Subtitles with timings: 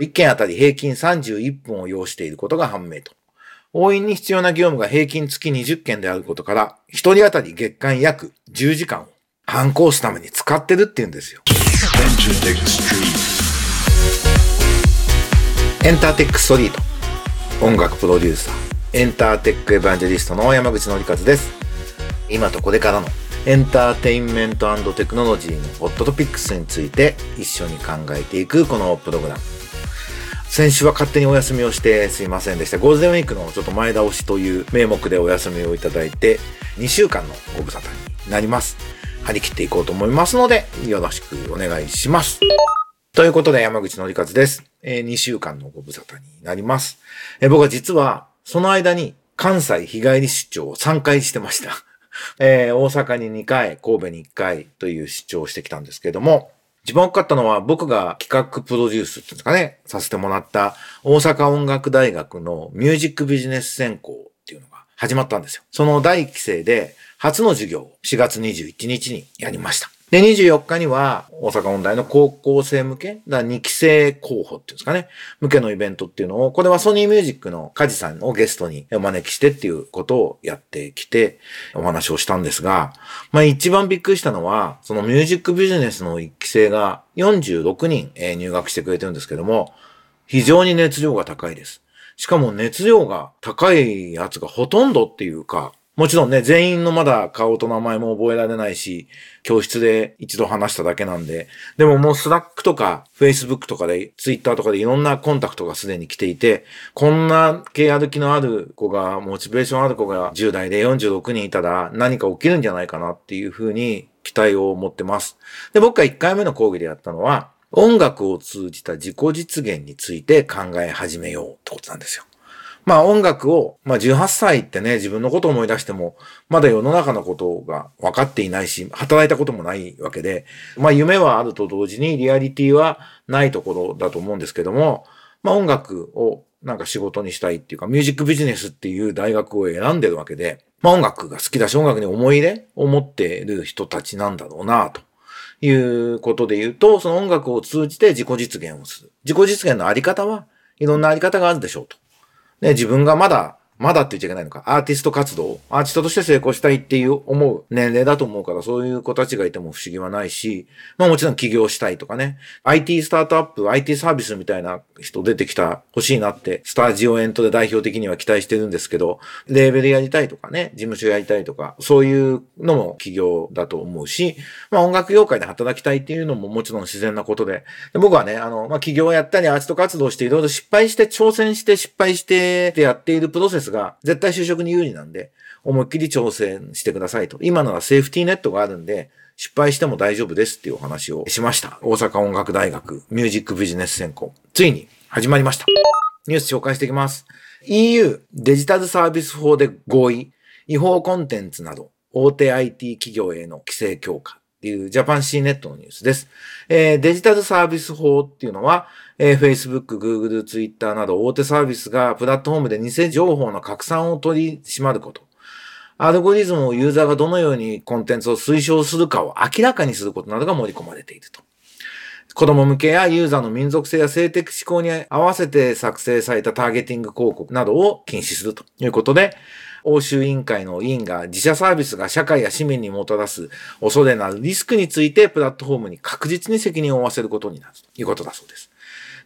[0.00, 3.12] 1件あたり平均31分を要していることが判明と。
[3.74, 9.08] 応援に必要な業務が平均月20件であることから、1人当たり月間約10時間を
[9.46, 11.42] 反抗すために使ってるって言うんですよ。
[15.84, 16.80] エンターテックストリート。
[17.64, 18.54] 音楽プロデューサー、
[18.94, 21.50] エンターテックエヴァンジェリストの山口のりかずです。
[22.30, 23.06] 今とこれからの
[23.44, 29.59] エンターテインメントテクノロジーのホットトピックスについて一緒に考えていくこのプログラム。
[30.50, 32.78] 先週は勝手にお休みをしてすいませんでした。
[32.78, 36.40] ゴールデンウィークのちょっと前倒しという名目でお休みをいただいて、
[36.76, 37.84] 2週間のご無沙汰
[38.26, 38.76] になります。
[39.22, 42.40] 張り切っていこうと思いますので、よろしくお願いします。
[43.14, 44.64] ということで、山口のりかずです。
[44.82, 46.98] えー、2週間のご無沙汰になります。
[47.38, 51.76] えー、僕は実は、その間に関西日帰り出張を3回してました。
[52.40, 56.50] えー、大阪に2回、神戸に1回という出張をしてきたんですけれども、
[56.84, 65.62] 一番多かったのは僕が企画プロデュースっていうんですかね、させてもらった大阪音楽大学のミュージックビジネス専攻っていうのが始まったんですよ。
[65.70, 69.90] その第1期生で初の授業を4月21日にやりました。
[70.10, 75.08] で、24日には、大阪音大の高校生向け、だ2期生候補っていうんですかね、
[75.40, 81.38] 向けのイベントっていうのを、これはソニーミュージックのカジさんをゲストにお招きしてっていうことをやってきて、
[81.74, 82.92] お話をしたんですが、
[83.30, 89.72] まあ一番びっくりしたのは、そのミュージックビジネスの1期生が46人入学してくれてるんですけども、
[90.26, 91.82] 非常に熱量が高いです。
[92.16, 99.06] しかも熱量が高いやつがほとんどっていうか、もちろんね、全員のまだ顔と名前も覚えられないし、
[99.42, 115.36] 教室で一度話しただけなんで、でももうスラックとか、フェイスブックとかで、ツイッターとかでいろんなコンタクトがすでに来ていて、こんなけやる気のある子が、モチベーションある子が10代で46人いたら何か起きるんじゃないかなっていうふうに期待を持ってます。
[115.74, 122.24] で、僕が1回目の講義でやったのは、音楽を通じた自己実現について考え始めようってことなんですよ。
[122.84, 126.16] まあ音楽を、まあ18歳ってね、自分のことを思い出しても、
[126.48, 130.46] まだ世の中のことが分かっていないし、働いたこともないわけで、
[130.76, 135.04] まあ夢はあると同時にリアリティはないところだと思うんですけども、
[135.42, 145.02] まあ音楽をなんか仕事にしたいっていうか、ミュージックビジネスっていう大学を選んでるわけで、まあ音楽が好きだし音楽に思い入れを持っている人たちなんだろうなと。
[145.62, 149.12] いうことで言うと、その音楽を通じて自己実現をする。
[149.24, 150.46] 自己実現のあり方は
[150.78, 151.98] いろんなあり方があるでしょうと。
[152.60, 160.66] ね、自分がまだまだって言っちゃいけないのか、アーティスト活動、アーティストとして成功したいっていう思う年齢だと思うから、そういう子たちがいても不思議はないし、
[160.98, 174.36] まあもちろん起業したいとかね、IT スタートアップ、IT サービスみたいな人出てきた、欲しいなって、スタジオエントで代表的には期待してるんですけど、レーベルやりたいとかね、事務所やりたいとか、そういうのも起業だと思うし、
[174.70, 177.64] まあ音楽業界で働きたいっていうのももちろん自然なことで、
[177.94, 185.32] で僕はね、あの、まあ起業やったりアーティスト活動していろいろ失敗して挑戦して失敗してってやっているプロセスが絶対就職に有利なんで、
[185.64, 187.38] 思いっきり挑戦してくださいと。
[187.40, 191.78] 今ならセーフティーネットがあるんで、失敗しても大丈夫ですっていうお話をしました。
[191.82, 194.34] 大阪音楽大学ミュージックビジネス専攻。
[194.52, 195.64] ついに始まりました。
[196.26, 197.26] ニュース紹介していきます。
[197.66, 200.32] EU デジタルサービス法で合意、
[200.66, 206.28] 違法コンテンツなど大手 IT 企業への規制強化っていうジャパン C ネットのニュースです。
[206.68, 215.22] えー、デジタルサービス法っていうのは、えー、Facebook、Google、Twitter など大手サービスがプラットフォームで偽情報の拡散を取り締まること。
[215.96, 221.40] アルゴリズムをユーザーがどのようにコンテンツを推奨するかを明らかにすることなどが盛り込まれていると。
[222.34, 229.34] 子供向けやユーザーの民族性や性的思考に合わせて作成されたターゲティング広告などを禁止するということで、
[229.84, 238.70] 欧州委員会の委員が自社サービスが社会や市民にもたらす恐れのあるリスクについてプラットフォームに確実に責任を負わせることになるということだそうです。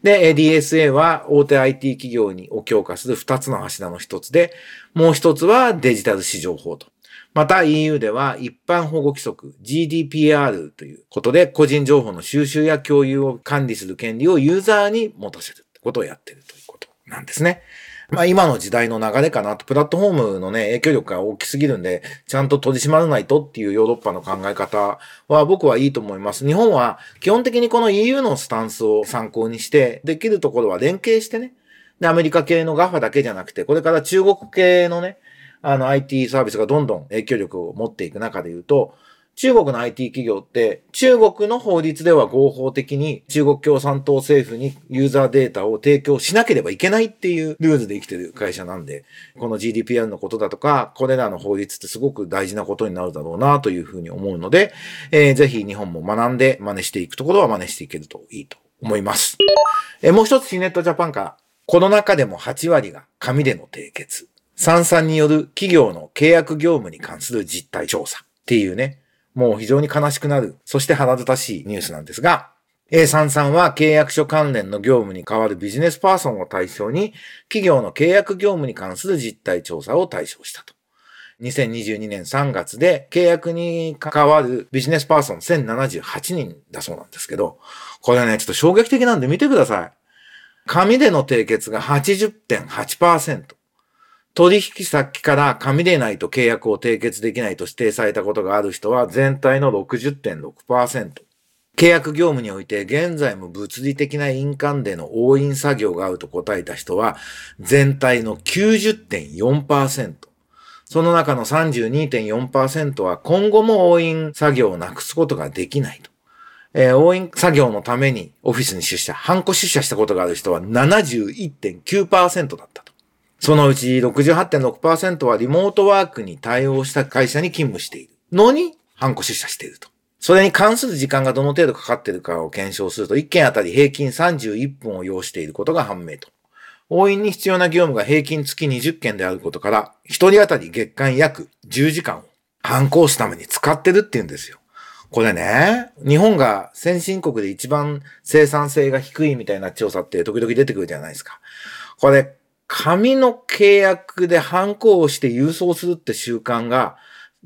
[0.02, 4.52] で、DSA は大手 IT 企業にを強化する二つの柱の一つで、
[4.92, 6.88] もう一つはデジタル市場法と。
[7.32, 17.62] また EU では一般保護規則 GDPR ということで個人情報の収集や共有を管理する権利をユーザーに持たせるってことをやっているということなんですね。
[18.10, 24.98] まあ今の時代の流れかなと、プラットフォームのね、影響力が大きすぎるんで、ちゃんと取り締まらないとっていうヨーロッパの考え方
[25.28, 26.46] は僕はいいと思います。
[26.46, 31.54] 日本は基本的にこの EU のスタンスを参考にして、できるところは連携してね、
[32.00, 35.18] で、アメリカ系の GAFA だけじゃなくて、これから中国系のね、
[35.62, 38.94] あの IT サービスがどんどん影響力を持っていく中で言うと、
[39.36, 49.04] 中国の IT 企業って、中国の法律では合法的に中国共産党政府にユーザーデータを提供しなければいけないっていうルールで生きてる会社なんで、
[49.38, 54.72] この GDPR のことだとか、これらの法律ってすごく大事なことになるだろうなというふうに思うので、
[55.10, 59.36] えー、ぜひ日本も学んで真似していくところは真似していけるといいと思います。
[60.02, 61.36] えもう一つシネットジャパンから、
[61.66, 64.28] この中でも8割が紙での締結。
[64.56, 69.00] 三々による企業の契約業務に関する実態調査っていうね、
[69.34, 72.50] もう非常に悲しくなる、そして腹立たしいニュースなんですが、
[72.90, 77.14] A33 は契約書関連の業務に代わるビジネスパーソンを対象に、
[77.48, 80.74] 企業の契約業務に関する実態調査を対象したと。
[81.40, 87.58] 2022年3月で契約に関わるビジネスパーソン1078人だそうなんですけど、
[88.00, 89.92] これね、ちょっと衝撃的なんで見てください。
[90.66, 93.56] 紙での締結が80.8%。
[94.34, 101.12] 取引先から紙でないと契約を締結できないと指定されたことがある人は全体の60.6%。
[101.76, 107.16] 契約業務において現在も物理的な印鑑での押印作業があると答えた人は
[107.60, 110.14] 全体の90.4%。
[110.84, 116.10] その中の32.4%は今後も押印作業をなくすことができないと。
[116.74, 122.83] えー、押印作業のためにオフィスに出社、ハンコ出社したことがある人は71.9%だった。
[123.44, 129.90] そのうち68.6%はリモートワークに対応した会社に勤務しているのに、ハンコ出社していると。
[130.18, 136.28] それに関する時間がどの程度かかっているかを検証すると、1件あたり平均31分を要していることが判明と。
[136.88, 142.24] 応印に必要な業務が平均月20件であることから、1人当たり月間約10時間を
[142.62, 144.56] 反抗すために使ってるって言うんですよ。
[145.10, 151.40] これね、日本が先進国で一番生産性が低いみたいな調査って時々出てくるじゃないですか。
[151.98, 156.96] これ、紙の契約で反抗をして郵送するって習慣が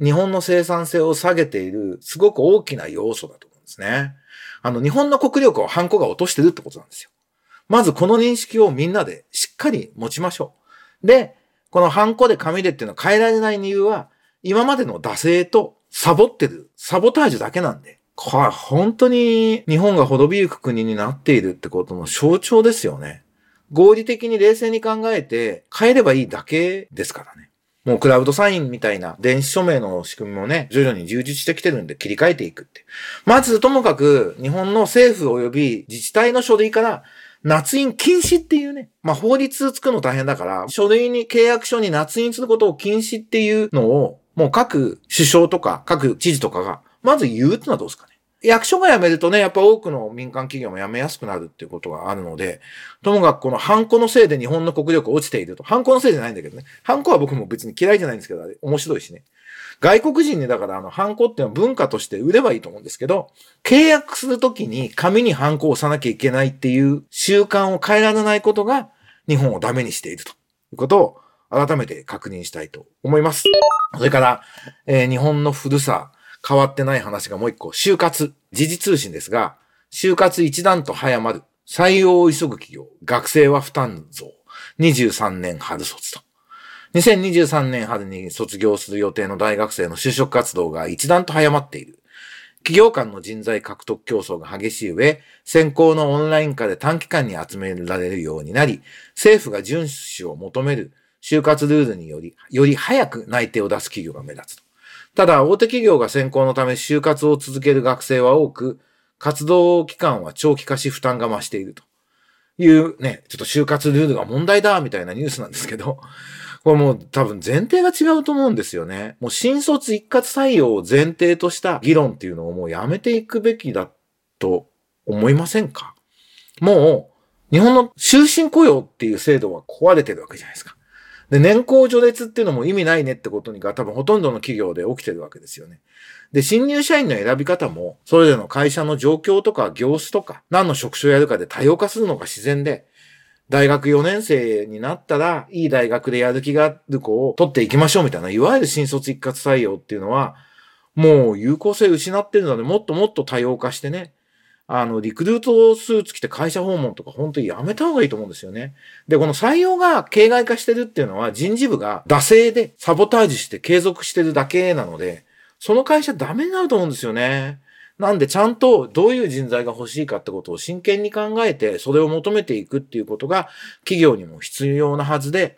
[0.02, 4.14] 日本の生産性を下げているすごく大きな要素だと思うんですね。
[4.62, 7.10] あの、日本の国力をハンコが落としてるってことなんですよ。
[7.68, 10.54] まずこの認識をみんなでしっかり持ちましょ
[11.02, 11.06] う。
[11.06, 11.36] で、
[11.70, 14.08] このハンコで紙でっていうのは変えられない理由は、
[14.42, 23.22] 今までの惰性とサボってる、サボタージュだけなんで、これ本当に日本が滅びゆく国になっているってことの象徴ですよね。
[23.72, 27.50] 合理的に冷静に考えて変えればいいだけですからね。
[27.84, 32.84] もうクラウドサインみたいな電子署名の仕組みもね、徐々に充実してきてるんで切り替えていくって。
[33.24, 37.02] まずともかく日本の政府及び自治体の書類から
[37.44, 48.07] 夏印禁止っていうね、まあ法律作るの大変だから、書類に契約書に夏印することを禁止っていうのを、もう各首相とか各知事とかが、まず言うってのはどうですか？
[48.40, 52.60] 役所が辞めるとね、やっぱ多くの民間企業も辞めやすくなるっていうことがあるので、
[53.02, 55.64] ともかくこのハンコのせいで日本の国力落ちていると。
[55.64, 56.64] ハンコのせいじゃないんだけどね。
[56.84, 59.24] ハンコは僕も別に嫌いじゃないんですけど、あれ面白いしね。
[59.80, 63.30] 外国人にだからあの、ハンコっていうのは文化として売ればいいと思うんですけど、
[63.64, 68.88] 契約するときに紙にハンコを押さなきゃいけないっていう習慣を変えられないことが
[69.28, 70.34] 日本をダメにしているとい
[70.74, 71.20] うことを
[71.50, 73.44] 改めて確認したいと思います。
[73.96, 74.42] それから、
[74.86, 76.12] えー、日本の古さ、
[76.48, 79.58] 変わってない話がもう一個、就活、時事通信ですが、
[79.92, 84.32] 就活一段と早まる、採用を急ぐ企業、学生は負担増、
[84.78, 86.20] 23年春卒と。
[86.94, 91.98] 2023年春に卒業する予定の大学生の就職活動が一段と早まっている。
[92.64, 98.80] 企業間の人材獲得競争が激しい上、先行のオンライン化で短期間に集められるようになり、
[99.14, 99.86] 政府が遵
[100.24, 100.92] 守を求める
[101.22, 104.67] 就活ルールにより、より早く内定を出す企業が目立つ。
[105.18, 108.78] ただ、大手企業が先行のため就活を続ける学生は多く、
[109.18, 111.82] 活動期間は長期化し負担が増していると
[112.56, 115.98] いうね、ちょっと就活ルールが問題だみたいなニュースなんですけど、
[116.62, 119.16] これもう多分前提が違うと思うんですよね。
[119.18, 123.90] もう新卒一括採用を前提とした議論っていうのをもうやめていくべきだ
[124.38, 124.70] と
[125.04, 125.96] 思いませんか？
[126.60, 127.10] も
[127.50, 130.77] う、日本の終身雇用っていう制度は壊れてるわけじゃないですか。
[131.30, 135.80] で、年功序列っていうのも意味ないねってことにが多分ほとんどの企業で起きてるわけですよね。
[136.32, 142.86] で、新入社員の選び方も、それぞれの会社の状況とか業種とか、何の職種をやるかで多様化するのが自然で、
[143.50, 150.36] 大学4年生になったら、いい大学でやる気がある子を取っていきましょうみたいな、いわゆる新卒一括採用っていうのは、
[150.94, 154.12] もう有効性失ってるので、もっともっと多様化してね、
[154.70, 158.74] あの、リクルートスーツ着て会社訪問とか本当にやめた方がいいと思うんですよね。
[159.08, 165.24] で、この採用が形骸化してるっていうのは人事部が惰性でサボタージュして継続してるだけなので、
[165.58, 167.60] その会社ダメになると思うんですよね。
[167.98, 173.48] なんでちゃんとどういう人材が欲しいかってことを真剣に考えて、それを求めていくっていうことが
[173.80, 175.56] 企業にも必要なはずで、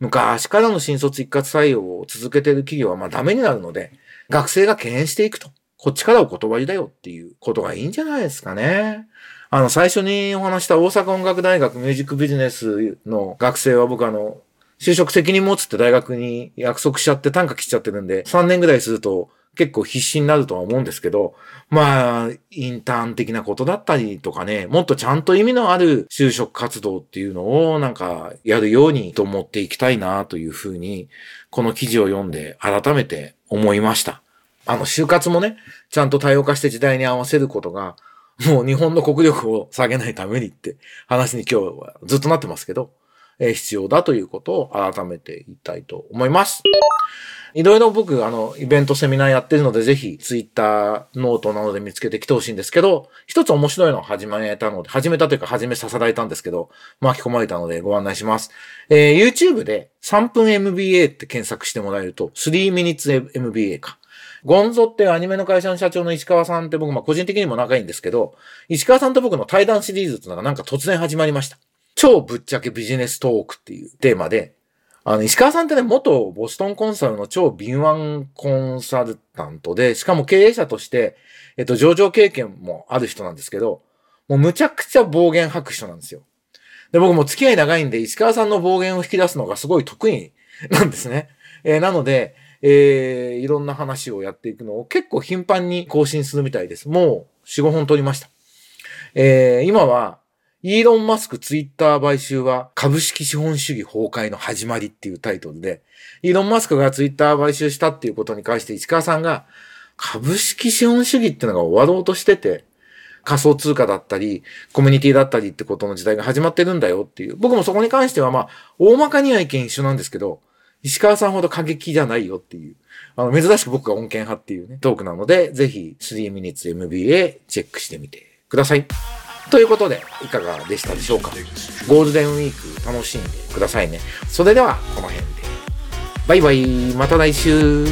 [0.00, 3.92] 昔からの新卒一括採用を続けてる企業はまあダメになるので、
[4.30, 5.50] 学生が敬遠していくと。
[5.78, 9.06] こっちからお断りだよっていうことがいいんじゃないですかね。
[9.50, 14.38] あの、最初にお話した大阪音楽大学ミュージックビジネスの学生は僕あの、
[14.78, 21.34] 就職責任持つって大学に約束しちゃって単価来ちゃってるんで、3年ぐらいすると結構必死になるとは思うんですけど、
[21.70, 31.08] まあ、インターン的なことだったりとかね、もっとちゃんと意味のある就職活動っていうのをなんかやるようにと思っていきたいなというふうに、
[31.50, 34.22] この記事を読んで改めて思いました。
[34.66, 35.56] あの、就活もね、
[35.90, 37.96] ちゃんと多様化して時代に合わせることが、
[38.46, 42.90] もう日本の国力を下げないためにって話に今日はずっとなってますけど、
[43.38, 46.62] えー、必要だということを改めて言いたいと思います。
[47.54, 56.68] いろいろ僕、あの、イベント、セミナーやってるので、ぜひ、ツイッター、ノートなどで見つけてきてほしいんですけど、一つ面白いのを始めたので、始めたというか、始めさせられたんですけど、
[57.00, 58.50] 巻き込まれたのでご案内します。
[58.90, 63.98] えー、YouTube で3分 MBA って検索してもらえると、3 minutes MBA か。
[64.46, 68.36] ゴンゾってアニメの会社の社長の石川さんって僕、まあ個人的にも仲いいんですけど、
[68.68, 71.58] 石川さんと僕の対談シリーズっていうのがなんか突然始まりました。
[71.96, 74.54] 超ぶっちゃけビジネストークっていうテーマで、
[75.02, 81.16] あの、石川さんってね、元ボストンコンサルの超敏腕コンサルタントで、しかも経営者として、
[81.56, 83.82] えっと、上場経験もある人なんですけど、
[84.28, 86.22] もうむちゃくちゃ暴言吐く人なんですよ。
[86.92, 90.32] で、僕も付き合い長いんで、石川さんの暴言を引き出すのがすごい得意
[90.70, 91.30] なんですね。
[91.64, 92.36] えー、なので、
[92.68, 96.88] えー、いろんな話をやっていくのを結構頻繁に更新するみたいです。
[96.88, 98.28] もう4、5本撮りました。
[99.14, 100.18] えー、今は、
[100.64, 105.82] イーロン・マスクツイッター買収は株式資本主義崩壊の始まりっていうタイトルで、
[106.22, 109.46] イーロン・マスクがツイッター買収したっていうことに関して市川さんが
[109.96, 112.64] 株式資本主義っていうのが終わろうとしてて、
[113.22, 114.42] 仮想通貨だったり、
[114.72, 117.36] コミュニティだったりってことの時代が始まってるんだよっていう。
[117.36, 118.48] 僕もそこに関してはまあ、
[118.80, 120.40] 大まかには意見一緒なんですけど、
[120.82, 122.74] 石川さんほど過激じゃないよっていう。
[123.16, 128.86] あの、珍しく僕が恩恵派っていうね、トークなので、ぜひ3 minutes MBA チェックしてみてください。
[129.50, 131.30] ということで、いかがでしたでしょうか？
[131.88, 134.00] ゴールデンウィーク楽しんでくださいね。
[134.28, 135.26] それでは、この辺で。
[136.26, 137.86] バイバイ、また来週。